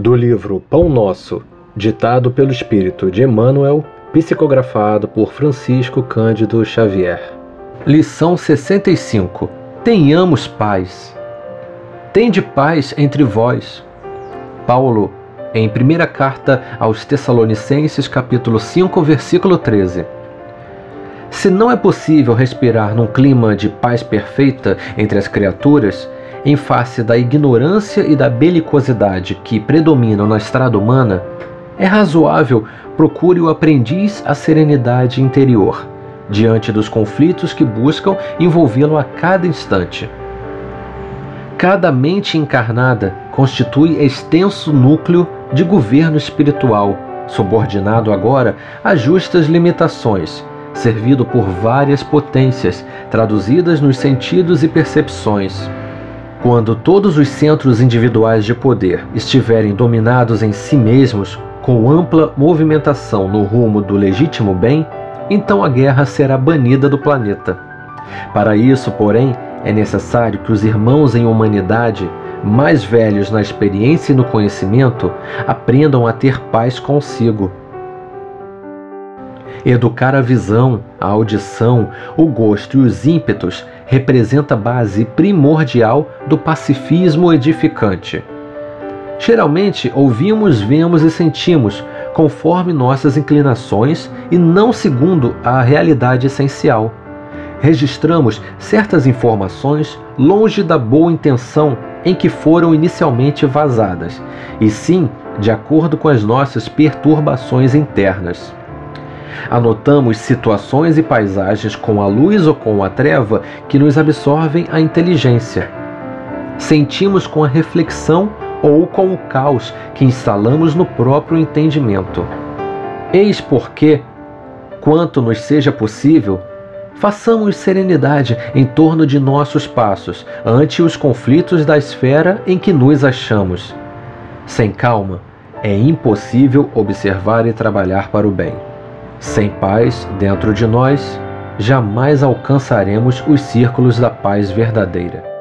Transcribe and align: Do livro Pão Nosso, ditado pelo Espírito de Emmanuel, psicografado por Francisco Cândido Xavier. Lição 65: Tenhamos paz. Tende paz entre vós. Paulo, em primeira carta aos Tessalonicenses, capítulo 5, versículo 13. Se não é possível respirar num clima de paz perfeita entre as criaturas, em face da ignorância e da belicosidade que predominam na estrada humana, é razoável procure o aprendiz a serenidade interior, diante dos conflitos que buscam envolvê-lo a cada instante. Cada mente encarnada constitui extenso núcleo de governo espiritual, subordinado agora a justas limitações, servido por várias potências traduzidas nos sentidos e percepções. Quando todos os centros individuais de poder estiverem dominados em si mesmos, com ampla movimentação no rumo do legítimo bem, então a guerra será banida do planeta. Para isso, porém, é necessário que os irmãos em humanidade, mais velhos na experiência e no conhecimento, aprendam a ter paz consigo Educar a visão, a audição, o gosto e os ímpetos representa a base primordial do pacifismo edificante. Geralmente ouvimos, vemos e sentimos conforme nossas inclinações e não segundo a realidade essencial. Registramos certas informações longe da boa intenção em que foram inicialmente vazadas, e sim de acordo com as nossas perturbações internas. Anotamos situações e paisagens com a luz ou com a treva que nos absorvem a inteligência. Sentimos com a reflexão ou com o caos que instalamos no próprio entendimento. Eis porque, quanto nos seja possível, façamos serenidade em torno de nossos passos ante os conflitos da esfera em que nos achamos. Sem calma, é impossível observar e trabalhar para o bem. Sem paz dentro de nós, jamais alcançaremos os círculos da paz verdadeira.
Do 0.00 0.14
livro 0.14 0.62
Pão 0.70 0.88
Nosso, 0.88 1.42
ditado 1.74 2.30
pelo 2.30 2.52
Espírito 2.52 3.10
de 3.10 3.24
Emmanuel, 3.24 3.84
psicografado 4.12 5.08
por 5.08 5.32
Francisco 5.32 6.04
Cândido 6.04 6.64
Xavier. 6.64 7.32
Lição 7.84 8.36
65: 8.36 9.50
Tenhamos 9.82 10.46
paz. 10.46 11.12
Tende 12.12 12.40
paz 12.40 12.94
entre 12.96 13.24
vós. 13.24 13.84
Paulo, 14.68 15.10
em 15.52 15.68
primeira 15.68 16.06
carta 16.06 16.62
aos 16.78 17.04
Tessalonicenses, 17.04 18.06
capítulo 18.06 18.60
5, 18.60 19.02
versículo 19.02 19.58
13. 19.58 20.06
Se 21.28 21.50
não 21.50 21.72
é 21.72 21.76
possível 21.76 22.34
respirar 22.34 22.94
num 22.94 23.08
clima 23.08 23.56
de 23.56 23.68
paz 23.68 24.00
perfeita 24.00 24.78
entre 24.96 25.18
as 25.18 25.26
criaturas, 25.26 26.08
em 26.48 26.56
face 26.56 27.02
da 27.02 27.16
ignorância 27.18 28.00
e 28.00 28.16
da 28.16 28.30
belicosidade 28.30 29.38
que 29.44 29.60
predominam 29.60 30.26
na 30.26 30.38
estrada 30.38 30.78
humana, 30.78 31.22
é 31.78 31.84
razoável 31.84 32.64
procure 32.96 33.38
o 33.38 33.50
aprendiz 33.50 34.22
a 34.26 34.34
serenidade 34.34 35.22
interior, 35.22 35.86
diante 36.30 36.72
dos 36.72 36.88
conflitos 36.88 37.52
que 37.52 37.64
buscam 37.64 38.16
envolvê-lo 38.40 38.96
a 38.96 39.04
cada 39.04 39.46
instante. 39.46 40.08
Cada 41.58 41.92
mente 41.92 42.38
encarnada 42.38 43.14
constitui 43.30 44.02
extenso 44.02 44.72
núcleo 44.72 45.28
de 45.52 45.62
governo 45.62 46.16
espiritual, 46.16 46.96
subordinado 47.26 48.10
agora 48.10 48.56
a 48.82 48.94
justas 48.94 49.46
limitações, 49.46 50.42
servido 50.72 51.26
por 51.26 51.42
várias 51.42 52.02
potências 52.02 52.84
traduzidas 53.10 53.82
nos 53.82 53.98
sentidos 53.98 54.62
e 54.62 54.68
percepções. 54.68 55.68
Quando 56.42 56.76
todos 56.76 57.18
os 57.18 57.28
centros 57.28 57.80
individuais 57.80 58.44
de 58.44 58.54
poder 58.54 59.04
estiverem 59.12 59.74
dominados 59.74 60.40
em 60.40 60.52
si 60.52 60.76
mesmos, 60.76 61.38
com 61.62 61.90
ampla 61.90 62.32
movimentação 62.36 63.26
no 63.26 63.42
rumo 63.42 63.82
do 63.82 63.94
legítimo 63.94 64.54
bem, 64.54 64.86
então 65.28 65.64
a 65.64 65.68
guerra 65.68 66.04
será 66.04 66.38
banida 66.38 66.88
do 66.88 66.96
planeta. 66.96 67.58
Para 68.32 68.56
isso, 68.56 68.92
porém, 68.92 69.34
é 69.64 69.72
necessário 69.72 70.38
que 70.38 70.52
os 70.52 70.64
irmãos 70.64 71.16
em 71.16 71.26
humanidade, 71.26 72.08
mais 72.44 72.84
velhos 72.84 73.32
na 73.32 73.40
experiência 73.40 74.12
e 74.12 74.16
no 74.16 74.24
conhecimento, 74.24 75.10
aprendam 75.44 76.06
a 76.06 76.12
ter 76.12 76.38
paz 76.52 76.78
consigo 76.78 77.50
Educar 79.64 80.14
a 80.14 80.20
visão, 80.20 80.80
a 81.00 81.06
audição, 81.08 81.90
o 82.16 82.26
gosto 82.26 82.78
e 82.78 82.80
os 82.80 83.06
ímpetos 83.06 83.66
representa 83.88 84.52
a 84.52 84.56
base 84.56 85.06
primordial 85.06 86.10
do 86.26 86.36
pacifismo 86.36 87.32
edificante. 87.32 88.22
Geralmente 89.18 89.90
ouvimos, 89.94 90.60
vemos 90.60 91.02
e 91.02 91.10
sentimos 91.10 91.82
conforme 92.12 92.72
nossas 92.72 93.16
inclinações 93.16 94.10
e 94.30 94.36
não 94.36 94.72
segundo 94.72 95.34
a 95.42 95.62
realidade 95.62 96.26
essencial. 96.26 96.92
Registramos 97.60 98.42
certas 98.58 99.06
informações 99.06 99.98
longe 100.18 100.62
da 100.62 100.78
boa 100.78 101.10
intenção 101.10 101.76
em 102.04 102.14
que 102.14 102.28
foram 102.28 102.74
inicialmente 102.74 103.46
vazadas, 103.46 104.22
e 104.60 104.68
sim 104.70 105.08
de 105.40 105.50
acordo 105.50 105.96
com 105.96 106.08
as 106.08 106.22
nossas 106.22 106.68
perturbações 106.68 107.74
internas. 107.74 108.54
Anotamos 109.50 110.18
situações 110.18 110.98
e 110.98 111.02
paisagens 111.02 111.74
com 111.76 112.00
a 112.00 112.06
luz 112.06 112.46
ou 112.46 112.54
com 112.54 112.82
a 112.82 112.90
treva 112.90 113.42
que 113.68 113.78
nos 113.78 113.98
absorvem 113.98 114.66
a 114.70 114.80
inteligência. 114.80 115.70
Sentimos 116.58 117.26
com 117.26 117.44
a 117.44 117.48
reflexão 117.48 118.30
ou 118.62 118.86
com 118.86 119.12
o 119.12 119.18
caos 119.18 119.72
que 119.94 120.04
instalamos 120.04 120.74
no 120.74 120.84
próprio 120.84 121.38
entendimento. 121.38 122.26
Eis 123.12 123.40
porque, 123.40 124.02
quanto 124.80 125.22
nos 125.22 125.40
seja 125.40 125.70
possível, 125.70 126.40
façamos 126.94 127.56
serenidade 127.56 128.36
em 128.54 128.64
torno 128.64 129.06
de 129.06 129.20
nossos 129.20 129.66
passos 129.66 130.26
ante 130.44 130.82
os 130.82 130.96
conflitos 130.96 131.64
da 131.64 131.78
esfera 131.78 132.42
em 132.46 132.58
que 132.58 132.72
nos 132.72 133.04
achamos. 133.04 133.74
Sem 134.46 134.72
calma, 134.72 135.20
é 135.62 135.76
impossível 135.76 136.70
observar 136.74 137.46
e 137.46 137.52
trabalhar 137.52 138.10
para 138.10 138.26
o 138.26 138.30
bem. 138.30 138.54
Sem 139.20 139.50
paz 139.50 140.08
dentro 140.18 140.54
de 140.54 140.66
nós, 140.66 141.20
jamais 141.58 142.22
alcançaremos 142.22 143.22
os 143.26 143.40
círculos 143.40 143.98
da 143.98 144.10
paz 144.10 144.50
verdadeira. 144.50 145.37